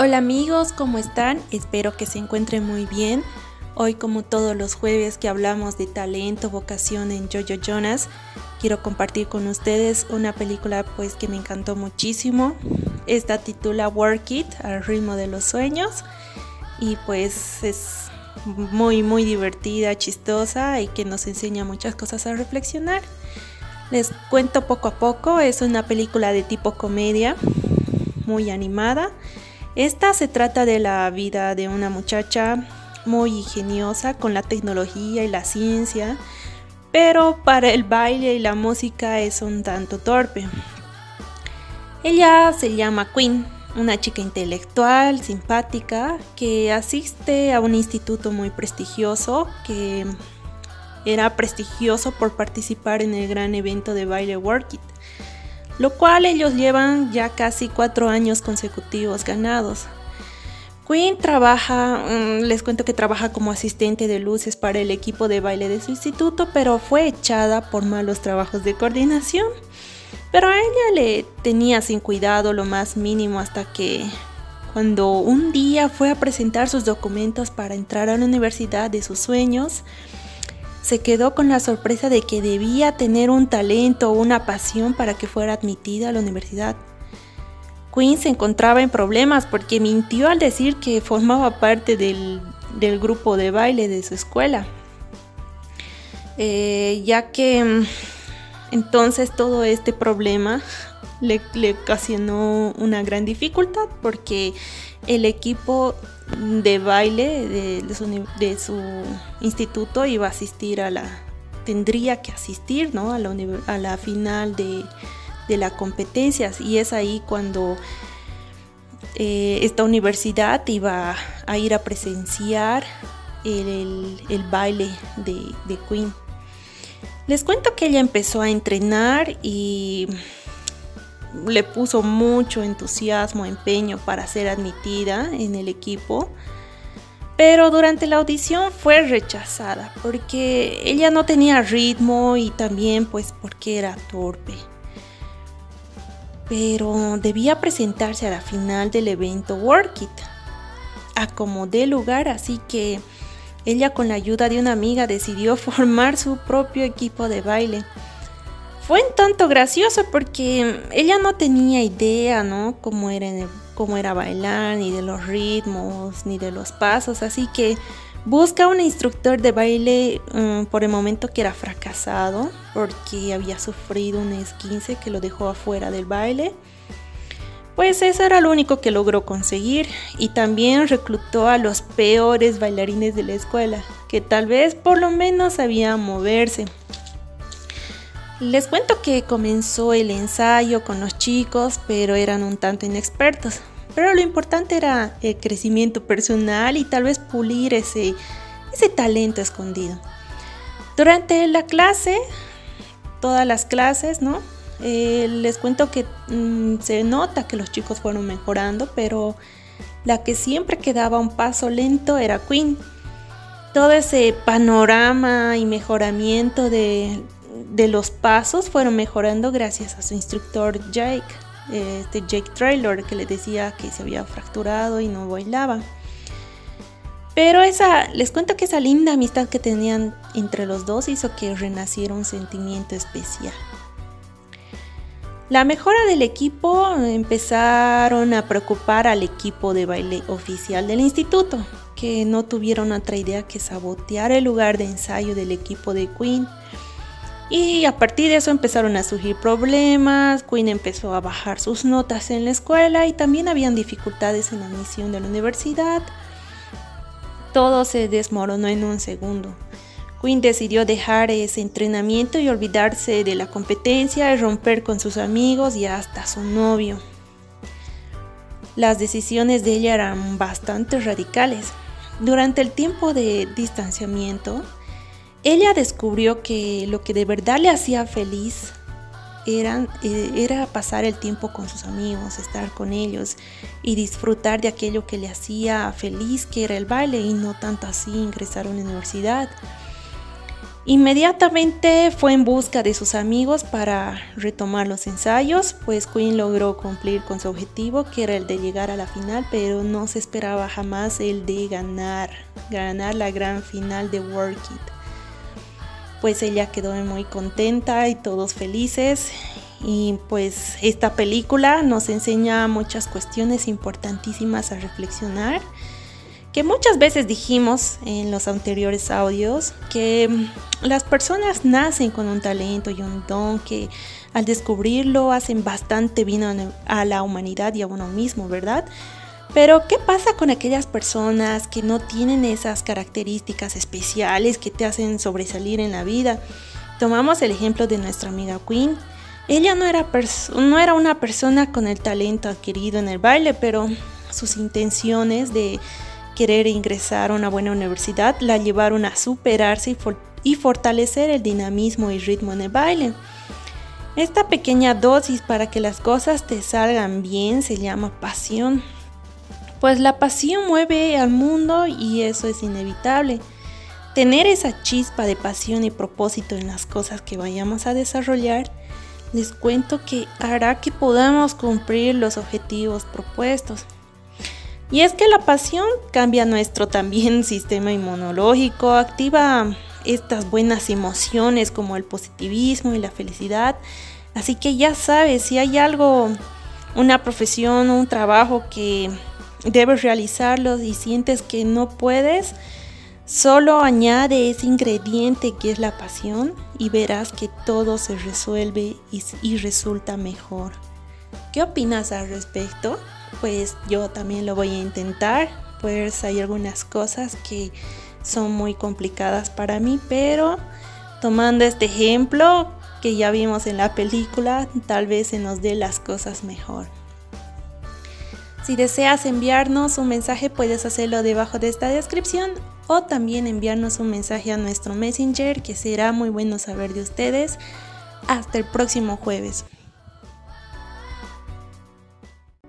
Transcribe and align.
Hola 0.00 0.18
amigos, 0.18 0.72
¿cómo 0.72 0.96
están? 0.98 1.40
Espero 1.50 1.96
que 1.96 2.06
se 2.06 2.20
encuentren 2.20 2.64
muy 2.64 2.86
bien. 2.86 3.24
Hoy 3.74 3.94
como 3.94 4.22
todos 4.22 4.54
los 4.54 4.76
jueves 4.76 5.18
que 5.18 5.28
hablamos 5.28 5.76
de 5.76 5.88
talento, 5.88 6.50
vocación 6.50 7.10
en 7.10 7.28
Jojo 7.28 7.60
Jonas, 7.60 8.08
quiero 8.60 8.80
compartir 8.80 9.26
con 9.26 9.48
ustedes 9.48 10.06
una 10.08 10.32
película 10.32 10.84
pues 10.84 11.16
que 11.16 11.26
me 11.26 11.36
encantó 11.36 11.74
muchísimo. 11.74 12.54
Esta 13.08 13.38
titula 13.38 13.88
Work 13.88 14.30
It, 14.30 14.46
al 14.62 14.84
ritmo 14.84 15.16
de 15.16 15.26
los 15.26 15.42
sueños. 15.42 16.04
Y 16.78 16.94
pues 17.04 17.64
es 17.64 18.04
muy 18.44 19.02
muy 19.02 19.24
divertida, 19.24 19.98
chistosa 19.98 20.80
y 20.80 20.86
que 20.86 21.04
nos 21.04 21.26
enseña 21.26 21.64
muchas 21.64 21.96
cosas 21.96 22.24
a 22.28 22.34
reflexionar. 22.34 23.02
Les 23.90 24.12
cuento 24.30 24.64
poco 24.64 24.86
a 24.86 24.94
poco, 24.94 25.40
es 25.40 25.60
una 25.60 25.88
película 25.88 26.32
de 26.32 26.44
tipo 26.44 26.74
comedia, 26.74 27.34
muy 28.26 28.50
animada 28.50 29.10
esta 29.76 30.12
se 30.12 30.28
trata 30.28 30.64
de 30.64 30.78
la 30.78 31.08
vida 31.10 31.54
de 31.54 31.68
una 31.68 31.90
muchacha 31.90 32.66
muy 33.06 33.30
ingeniosa 33.38 34.14
con 34.14 34.34
la 34.34 34.42
tecnología 34.42 35.24
y 35.24 35.28
la 35.28 35.44
ciencia, 35.44 36.16
pero 36.92 37.38
para 37.44 37.70
el 37.70 37.84
baile 37.84 38.34
y 38.34 38.38
la 38.38 38.54
música 38.54 39.20
es 39.20 39.42
un 39.42 39.62
tanto 39.62 39.98
torpe. 39.98 40.46
Ella 42.04 42.52
se 42.52 42.76
llama 42.76 43.12
Queen, 43.12 43.46
una 43.76 43.98
chica 44.00 44.20
intelectual, 44.20 45.20
simpática, 45.20 46.18
que 46.36 46.72
asiste 46.72 47.52
a 47.52 47.60
un 47.60 47.74
instituto 47.74 48.30
muy 48.32 48.50
prestigioso, 48.50 49.48
que 49.66 50.06
era 51.04 51.36
prestigioso 51.36 52.12
por 52.12 52.36
participar 52.36 53.02
en 53.02 53.14
el 53.14 53.28
gran 53.28 53.54
evento 53.54 53.94
de 53.94 54.04
baile 54.04 54.36
Work 54.36 54.74
It 54.74 54.80
lo 55.78 55.90
cual 55.90 56.26
ellos 56.26 56.54
llevan 56.54 57.12
ya 57.12 57.30
casi 57.30 57.68
cuatro 57.68 58.08
años 58.08 58.42
consecutivos 58.42 59.24
ganados. 59.24 59.86
Queen 60.88 61.18
trabaja, 61.18 61.98
mm, 61.98 62.44
les 62.44 62.62
cuento 62.62 62.84
que 62.84 62.94
trabaja 62.94 63.30
como 63.30 63.50
asistente 63.50 64.08
de 64.08 64.20
luces 64.20 64.56
para 64.56 64.78
el 64.78 64.90
equipo 64.90 65.28
de 65.28 65.40
baile 65.40 65.68
de 65.68 65.80
su 65.80 65.90
instituto, 65.90 66.48
pero 66.54 66.78
fue 66.78 67.06
echada 67.06 67.70
por 67.70 67.84
malos 67.84 68.20
trabajos 68.20 68.64
de 68.64 68.74
coordinación. 68.74 69.46
Pero 70.32 70.48
a 70.48 70.56
ella 70.56 70.94
le 70.94 71.26
tenía 71.42 71.82
sin 71.82 72.00
cuidado 72.00 72.52
lo 72.52 72.64
más 72.64 72.96
mínimo 72.96 73.38
hasta 73.38 73.70
que 73.70 74.06
cuando 74.72 75.12
un 75.12 75.52
día 75.52 75.88
fue 75.88 76.10
a 76.10 76.14
presentar 76.14 76.68
sus 76.68 76.84
documentos 76.84 77.50
para 77.50 77.74
entrar 77.74 78.08
a 78.08 78.16
la 78.16 78.24
universidad 78.24 78.90
de 78.90 79.02
sus 79.02 79.18
sueños, 79.18 79.82
se 80.82 81.00
quedó 81.00 81.34
con 81.34 81.48
la 81.48 81.60
sorpresa 81.60 82.08
de 82.08 82.22
que 82.22 82.40
debía 82.40 82.96
tener 82.96 83.30
un 83.30 83.46
talento 83.46 84.10
o 84.10 84.12
una 84.12 84.46
pasión 84.46 84.94
para 84.94 85.14
que 85.14 85.26
fuera 85.26 85.54
admitida 85.54 86.08
a 86.08 86.12
la 86.12 86.20
universidad. 86.20 86.76
Queen 87.94 88.18
se 88.18 88.28
encontraba 88.28 88.82
en 88.82 88.90
problemas 88.90 89.46
porque 89.46 89.80
mintió 89.80 90.28
al 90.28 90.38
decir 90.38 90.76
que 90.76 91.00
formaba 91.00 91.58
parte 91.58 91.96
del, 91.96 92.40
grupo 93.00 93.36
de 93.36 93.50
baile 93.50 93.88
de 93.88 94.02
su 94.02 94.14
escuela, 94.14 94.66
eh, 96.36 97.02
ya 97.04 97.30
que 97.32 97.64
mm, 97.64 97.86
entonces 98.70 99.34
todo 99.34 99.64
este 99.64 99.92
problema 99.92 100.62
le, 101.20 101.40
le 101.54 101.72
ocasionó 101.72 102.72
una 102.78 103.02
gran 103.02 103.24
dificultad 103.24 103.88
porque 104.00 104.52
el 105.06 105.24
equipo 105.24 105.94
de 106.38 106.78
baile 106.78 107.48
de, 107.48 108.58
su, 108.58 108.82
instituto 109.40 110.06
iba 110.06 110.26
a 110.26 110.30
asistir 110.30 110.80
a 110.80 110.90
la, 110.90 111.04
tendría 111.64 112.22
que 112.22 112.32
asistir 112.32 112.94
¿no? 112.94 113.12
a, 113.12 113.18
la, 113.18 113.34
a 113.66 113.78
la 113.78 113.96
final 113.96 114.54
de, 114.56 114.84
de 115.48 115.56
las 115.56 115.72
competencias 115.72 116.60
y 116.60 116.78
es 116.78 116.92
ahí 116.92 117.22
cuando 117.26 117.76
eh, 119.14 119.60
esta 119.62 119.82
universidad 119.82 120.66
iba 120.68 121.16
a 121.46 121.58
ir 121.58 121.74
a 121.74 121.82
presenciar 121.82 122.84
el, 123.44 124.44
baile 124.50 124.90
de, 125.16 125.54
de 125.66 125.78
Queen. 125.88 126.12
Les 127.26 127.44
cuento 127.44 127.74
que 127.74 127.86
ella 127.86 128.00
empezó 128.00 128.40
a 128.40 128.50
entrenar 128.50 129.38
y 129.42 130.08
le 131.46 131.62
puso 131.62 132.02
mucho 132.02 132.62
entusiasmo, 132.62 133.44
empeño 133.44 133.98
para 133.98 134.26
ser 134.26 134.48
admitida 134.48 135.30
en 135.32 135.54
el 135.54 135.68
equipo. 135.68 136.30
Pero 137.36 137.70
durante 137.70 138.06
la 138.08 138.16
audición 138.16 138.72
fue 138.72 139.02
rechazada 139.02 139.94
porque 140.02 140.80
ella 140.84 141.10
no 141.10 141.24
tenía 141.24 141.62
ritmo 141.62 142.36
y 142.36 142.50
también 142.50 143.06
pues 143.06 143.32
porque 143.40 143.78
era 143.78 143.96
torpe. 144.10 144.54
Pero 146.48 147.18
debía 147.18 147.60
presentarse 147.60 148.26
a 148.26 148.30
la 148.30 148.40
final 148.40 148.90
del 148.90 149.06
evento 149.06 149.54
Work 149.54 150.02
It. 150.02 150.10
Acomodé 151.14 151.86
lugar, 151.86 152.28
así 152.28 152.60
que 152.68 153.00
ella 153.64 153.90
con 153.90 154.08
la 154.08 154.14
ayuda 154.14 154.48
de 154.48 154.58
una 154.58 154.72
amiga 154.72 155.06
decidió 155.06 155.54
formar 155.56 156.16
su 156.16 156.38
propio 156.38 156.84
equipo 156.84 157.28
de 157.28 157.42
baile 157.42 157.84
fue 158.88 159.02
un 159.02 159.14
tanto 159.14 159.48
gracioso 159.48 160.06
porque 160.10 160.80
ella 160.92 161.18
no 161.18 161.34
tenía 161.34 161.82
idea, 161.82 162.42
¿no? 162.42 162.78
Cómo 162.80 163.10
era, 163.10 163.28
cómo 163.74 163.98
era 163.98 164.14
bailar, 164.14 164.78
ni 164.78 164.90
de 164.90 165.02
los 165.02 165.26
ritmos, 165.26 166.24
ni 166.24 166.38
de 166.38 166.50
los 166.50 166.72
pasos. 166.72 167.22
Así 167.22 167.48
que 167.52 167.76
busca 168.24 168.66
un 168.66 168.80
instructor 168.80 169.42
de 169.42 169.52
baile 169.52 170.22
mm, 170.32 170.64
por 170.70 170.84
el 170.84 170.88
momento 170.88 171.28
que 171.28 171.42
era 171.42 171.52
fracasado 171.52 172.50
porque 172.72 173.34
había 173.34 173.58
sufrido 173.58 174.20
un 174.20 174.32
esquince 174.32 174.96
que 174.96 175.10
lo 175.10 175.20
dejó 175.20 175.50
afuera 175.50 175.90
del 175.90 176.06
baile. 176.06 176.54
Pues 177.76 178.00
eso 178.00 178.22
era 178.22 178.40
lo 178.40 178.50
único 178.50 178.80
que 178.80 178.90
logró 178.90 179.26
conseguir 179.26 179.86
y 180.16 180.30
también 180.30 180.88
reclutó 180.88 181.46
a 181.46 181.58
los 181.58 181.82
peores 181.82 182.58
bailarines 182.58 183.14
de 183.14 183.22
la 183.22 183.34
escuela, 183.34 183.84
que 184.08 184.22
tal 184.22 184.46
vez 184.46 184.74
por 184.74 184.98
lo 184.98 185.10
menos 185.10 185.52
sabían 185.52 186.00
moverse. 186.00 186.64
Les 188.40 188.68
cuento 188.68 189.02
que 189.02 189.22
comenzó 189.22 189.92
el 189.92 190.12
ensayo 190.12 190.84
con 190.84 191.00
los 191.00 191.18
chicos, 191.18 191.80
pero 191.88 192.14
eran 192.14 192.44
un 192.44 192.56
tanto 192.56 192.86
inexpertos. 192.86 193.60
Pero 193.96 194.14
lo 194.14 194.20
importante 194.20 194.76
era 194.76 195.16
el 195.22 195.36
crecimiento 195.38 196.04
personal 196.06 196.76
y 196.76 196.84
tal 196.84 197.02
vez 197.02 197.18
pulir 197.18 197.74
ese, 197.74 198.14
ese 198.72 198.88
talento 198.90 199.40
escondido. 199.40 200.00
Durante 200.96 201.48
la 201.48 201.64
clase, 201.64 202.16
todas 203.20 203.44
las 203.44 203.64
clases, 203.64 204.22
¿no? 204.22 204.40
Eh, 204.80 205.26
les 205.28 205.58
cuento 205.58 205.90
que 205.90 206.06
mm, 206.28 206.80
se 206.80 207.02
nota 207.02 207.48
que 207.48 207.56
los 207.56 207.72
chicos 207.72 208.00
fueron 208.00 208.24
mejorando, 208.24 208.88
pero 208.94 209.34
la 210.04 210.22
que 210.22 210.36
siempre 210.36 210.78
quedaba 210.78 211.18
un 211.18 211.30
paso 211.30 211.70
lento 211.70 212.18
era 212.18 212.38
Queen. 212.38 212.78
Todo 213.74 213.90
ese 213.90 214.32
panorama 214.44 215.56
y 215.56 215.66
mejoramiento 215.66 216.70
de, 216.70 217.20
de 217.70 217.88
los 217.88 218.10
pasos 218.10 218.70
fueron 218.70 218.96
mejorando 218.96 219.52
gracias 219.52 219.94
a 219.94 220.02
su 220.02 220.14
instructor 220.14 220.78
Jake, 220.90 221.24
este 221.72 222.22
Jake 222.22 222.50
Traylor, 222.54 223.04
que 223.04 223.14
le 223.14 223.26
decía 223.26 223.72
que 223.76 223.90
se 223.90 224.02
había 224.02 224.24
fracturado 224.24 225.00
y 225.00 225.08
no 225.08 225.28
bailaba. 225.28 225.80
Pero 227.34 227.62
esa, 227.62 228.08
les 228.14 228.32
cuento 228.32 228.56
que 228.56 228.64
esa 228.64 228.80
linda 228.80 229.12
amistad 229.12 229.48
que 229.48 229.60
tenían 229.60 230.14
entre 230.34 230.66
los 230.66 230.86
dos 230.86 231.08
hizo 231.08 231.36
que 231.36 231.54
renaciera 231.54 232.14
un 232.14 232.24
sentimiento 232.24 232.96
especial. 232.96 233.52
La 235.48 235.64
mejora 235.64 236.04
del 236.06 236.22
equipo 236.22 236.94
empezaron 236.96 238.34
a 238.34 238.46
preocupar 238.48 239.06
al 239.06 239.22
equipo 239.22 239.72
de 239.72 239.86
baile 239.86 240.22
oficial 240.26 240.86
del 240.88 241.00
instituto, 241.00 241.64
que 241.94 242.24
no 242.24 242.44
tuvieron 242.44 242.92
otra 242.92 243.16
idea 243.16 243.44
que 243.44 243.58
sabotear 243.58 244.30
el 244.30 244.44
lugar 244.44 244.76
de 244.76 244.84
ensayo 244.84 245.34
del 245.34 245.52
equipo 245.52 245.94
de 245.94 246.08
Queen 246.18 246.46
y 247.50 247.86
a 247.86 247.96
partir 247.96 248.28
de 248.28 248.36
eso 248.36 248.50
empezaron 248.50 248.96
a 248.96 249.02
surgir 249.02 249.36
problemas, 249.36 250.42
Queen 250.42 250.68
empezó 250.68 251.14
a 251.14 251.20
bajar 251.20 251.58
sus 251.60 251.84
notas 251.84 252.30
en 252.30 252.44
la 252.44 252.50
escuela 252.50 253.06
y 253.06 253.14
también 253.14 253.48
habían 253.48 253.74
dificultades 253.74 254.52
en 254.52 254.60
la 254.60 254.66
admisión 254.66 255.12
de 255.12 255.20
la 255.20 255.28
universidad. 255.28 256.02
Todo 257.54 257.86
se 257.86 258.08
desmoronó 258.08 258.68
en 258.68 258.84
un 258.84 259.00
segundo. 259.00 259.54
Queen 260.20 260.40
decidió 260.40 260.84
dejar 260.84 261.30
ese 261.30 261.62
entrenamiento 261.62 262.38
y 262.38 262.48
olvidarse 262.48 263.24
de 263.24 263.34
la 263.34 263.46
competencia 263.46 264.34
romper 264.36 264.82
con 264.82 265.00
sus 265.00 265.16
amigos 265.16 265.74
y 265.76 265.86
hasta 265.86 266.26
su 266.26 266.42
novio. 266.42 266.98
Las 268.76 268.98
decisiones 268.98 269.64
de 269.64 269.72
ella 269.72 269.94
eran 269.94 270.36
bastante 270.36 271.00
radicales. 271.00 271.72
Durante 272.20 272.60
el 272.60 272.72
tiempo 272.72 273.14
de 273.14 273.48
distanciamiento, 273.56 274.62
ella 275.44 275.72
descubrió 275.74 276.42
que 276.42 276.86
lo 276.88 277.02
que 277.02 277.14
de 277.14 277.24
verdad 277.24 277.58
le 277.58 277.70
hacía 277.70 278.06
feliz 278.06 278.72
era, 279.46 279.86
eh, 280.02 280.30
era 280.36 280.66
pasar 280.66 281.04
el 281.04 281.14
tiempo 281.14 281.52
con 281.52 281.68
sus 281.68 281.84
amigos, 281.84 282.38
estar 282.38 282.70
con 282.72 282.92
ellos 282.92 283.36
y 283.82 283.94
disfrutar 283.94 284.60
de 284.60 284.68
aquello 284.68 285.06
que 285.06 285.16
le 285.16 285.28
hacía 285.28 285.92
feliz, 285.92 286.44
que 286.44 286.64
era 286.64 286.76
el 286.76 286.86
baile, 286.86 287.20
y 287.20 287.32
no 287.32 287.54
tanto 287.54 287.86
así 287.86 288.10
ingresar 288.10 288.66
a 288.66 288.70
una 288.70 288.82
universidad. 288.82 289.48
Inmediatamente 290.84 292.10
fue 292.10 292.32
en 292.32 292.44
busca 292.44 292.82
de 292.82 292.94
sus 292.94 293.14
amigos 293.14 293.62
para 293.62 294.18
retomar 294.36 294.86
los 294.86 295.06
ensayos, 295.06 295.74
pues 295.84 296.06
Queen 296.06 296.38
logró 296.38 296.78
cumplir 296.78 297.22
con 297.24 297.40
su 297.40 297.50
objetivo, 297.50 298.04
que 298.04 298.22
era 298.22 298.36
el 298.36 298.46
de 298.46 298.56
llegar 298.56 298.90
a 298.90 298.96
la 298.96 299.06
final, 299.06 299.46
pero 299.50 299.82
no 299.82 300.06
se 300.06 300.18
esperaba 300.18 300.66
jamás 300.68 301.20
el 301.20 301.44
de 301.44 301.68
ganar, 301.68 302.30
ganar 302.70 303.14
la 303.14 303.30
gran 303.30 303.62
final 303.62 304.10
de 304.10 304.20
Work 304.20 304.56
It. 304.56 304.97
Pues 306.20 306.42
ella 306.42 306.70
quedó 306.70 306.92
muy 307.04 307.24
contenta 307.24 308.08
y 308.08 308.14
todos 308.14 308.54
felices. 308.54 309.30
Y 309.80 310.18
pues 310.28 310.76
esta 310.82 311.14
película 311.14 311.82
nos 311.82 312.08
enseña 312.08 312.66
muchas 312.66 313.06
cuestiones 313.06 313.68
importantísimas 313.68 314.72
a 314.72 314.80
reflexionar 314.80 315.60
que 316.52 316.64
muchas 316.64 316.98
veces 316.98 317.26
dijimos 317.26 317.98
en 318.06 318.30
los 318.30 318.48
anteriores 318.48 319.10
audios 319.10 319.74
que 319.92 320.28
las 320.82 321.04
personas 321.04 321.64
nacen 321.64 322.10
con 322.10 322.26
un 322.26 322.40
talento 322.40 322.90
y 322.90 323.02
un 323.02 323.22
don 323.28 323.58
que 323.58 323.88
al 324.32 324.44
descubrirlo 324.44 325.30
hacen 325.32 325.62
bastante 325.62 326.24
bien 326.24 326.72
a 326.86 327.04
la 327.04 327.22
humanidad 327.22 327.74
y 327.74 327.82
a 327.82 327.86
uno 327.86 328.08
mismo, 328.08 328.48
¿verdad? 328.48 328.86
Pero 329.54 329.88
¿qué 329.88 329.96
pasa 329.98 330.34
con 330.36 330.50
aquellas 330.50 330.86
personas 330.86 331.66
que 331.68 331.82
no 331.82 332.00
tienen 332.00 332.44
esas 332.44 332.82
características 332.82 333.76
especiales 333.76 334.58
que 334.58 334.70
te 334.70 334.84
hacen 334.84 335.18
sobresalir 335.18 335.80
en 335.80 335.92
la 335.92 336.04
vida? 336.04 336.40
Tomamos 336.98 337.40
el 337.42 337.50
ejemplo 337.50 337.86
de 337.86 337.98
nuestra 337.98 338.28
amiga 338.28 338.60
Queen. 338.66 338.96
Ella 339.48 339.74
no 339.74 339.86
era, 339.86 340.06
no 340.54 340.78
era 340.78 340.94
una 340.94 341.20
persona 341.20 341.72
con 341.72 341.86
el 341.86 342.00
talento 342.00 342.48
adquirido 342.48 342.98
en 342.98 343.08
el 343.08 343.18
baile, 343.18 343.54
pero 343.54 343.88
sus 344.30 344.58
intenciones 344.58 345.54
de 345.54 345.80
querer 346.36 346.66
ingresar 346.66 347.30
a 347.30 347.34
una 347.34 347.48
buena 347.48 347.72
universidad 347.72 348.36
la 348.40 348.58
llevaron 348.58 349.04
a 349.04 349.16
superarse 349.16 349.96
y, 350.44 350.54
fortalecer 350.54 351.30
el 351.30 351.42
dinamismo 351.42 352.10
y 352.10 352.18
ritmo 352.18 352.52
en 352.52 352.60
el 352.60 352.68
baile. 352.68 353.14
Esta 354.14 354.48
pequeña 354.48 354.94
dosis 354.94 355.40
para 355.40 355.70
que 355.70 355.80
las 355.80 356.00
cosas 356.00 356.46
te 356.46 356.60
salgan 356.62 357.22
bien 357.22 357.62
se 357.62 357.76
llama 357.76 358.12
pasión. 358.20 358.82
Pues 359.80 360.00
la 360.00 360.18
pasión 360.18 360.66
mueve 360.66 361.16
al 361.16 361.30
mundo 361.30 361.86
y 361.86 362.22
eso 362.22 362.48
es 362.48 362.62
inevitable. 362.62 363.40
Tener 364.14 364.46
esa 364.46 364.82
chispa 364.82 365.24
de 365.24 365.36
pasión 365.36 365.84
y 365.84 365.90
propósito 365.90 366.56
en 366.56 366.66
las 366.66 366.86
cosas 366.86 367.22
que 367.22 367.36
vayamos 367.36 367.86
a 367.86 367.94
desarrollar, 367.94 368.72
les 369.32 369.52
cuento 369.52 370.04
que 370.04 370.26
hará 370.40 370.80
que 370.80 370.90
podamos 370.90 371.54
cumplir 371.54 372.16
los 372.16 372.36
objetivos 372.36 373.04
propuestos. 373.04 373.84
Y 374.90 375.02
es 375.02 375.12
que 375.12 375.28
la 375.28 375.40
pasión 375.40 375.86
cambia 376.10 376.44
nuestro 376.44 376.88
también 376.88 377.44
sistema 377.44 377.92
inmunológico, 377.92 378.90
activa 378.92 379.76
estas 380.04 380.50
buenas 380.50 380.90
emociones 380.90 381.70
como 381.70 381.96
el 381.96 382.04
positivismo 382.04 382.94
y 382.94 382.98
la 382.98 383.10
felicidad. 383.10 383.76
Así 384.34 384.54
que 384.54 384.76
ya 384.76 384.94
sabes, 384.94 385.42
si 385.42 385.58
hay 385.58 385.78
algo, 385.78 386.30
una 386.94 387.22
profesión, 387.22 387.90
un 387.90 388.06
trabajo 388.06 388.64
que 388.70 389.10
debes 389.64 390.02
realizarlo 390.02 390.78
y 390.78 390.94
sientes 390.94 391.42
que 391.42 391.64
no 391.64 391.88
puedes, 391.88 392.54
solo 393.26 393.80
añade 393.80 394.50
ese 394.50 394.66
ingrediente 394.66 395.54
que 395.58 395.70
es 395.70 395.78
la 395.78 395.96
pasión 395.98 396.54
y 396.78 396.88
verás 396.88 397.32
que 397.32 397.48
todo 397.66 397.98
se 397.98 398.16
resuelve 398.16 398.96
y, 399.10 399.22
y 399.42 399.58
resulta 399.58 400.16
mejor. 400.16 400.72
¿Qué 401.52 401.62
opinas 401.62 402.12
al 402.12 402.28
respecto? 402.28 402.98
pues 403.40 403.76
yo 403.88 404.10
también 404.10 404.46
lo 404.46 404.54
voy 404.54 404.70
a 404.70 404.78
intentar. 404.78 405.48
Pues 405.80 406.24
hay 406.24 406.40
algunas 406.40 406.84
cosas 406.84 407.36
que 407.48 407.72
son 408.22 408.50
muy 408.52 408.74
complicadas 408.74 409.50
para 409.50 409.78
mí, 409.78 410.00
pero 410.08 410.58
tomando 411.20 411.64
este 411.64 411.84
ejemplo 411.86 412.68
que 413.00 413.16
ya 413.16 413.30
vimos 413.30 413.66
en 413.68 413.76
la 413.76 413.94
película, 413.94 414.68
tal 414.86 415.06
vez 415.06 415.28
se 415.28 415.38
nos 415.38 415.62
dé 415.62 415.76
las 415.76 416.00
cosas 416.00 416.42
mejor. 416.42 416.86
Si 418.68 418.76
deseas 418.76 419.24
enviarnos 419.24 419.96
un 419.96 420.08
mensaje 420.08 420.50
puedes 420.50 420.84
hacerlo 420.84 421.22
debajo 421.22 421.58
de 421.58 421.68
esta 421.68 421.88
descripción 421.88 422.50
o 422.86 423.00
también 423.00 423.46
enviarnos 423.46 423.98
un 423.98 424.10
mensaje 424.10 424.52
a 424.52 424.58
nuestro 424.58 424.94
messenger 424.94 425.62
que 425.62 425.74
será 425.74 426.12
muy 426.12 426.28
bueno 426.28 426.58
saber 426.58 426.92
de 426.92 427.00
ustedes. 427.00 427.58
Hasta 428.26 428.58
el 428.58 428.66
próximo 428.66 429.16
jueves. 429.16 429.64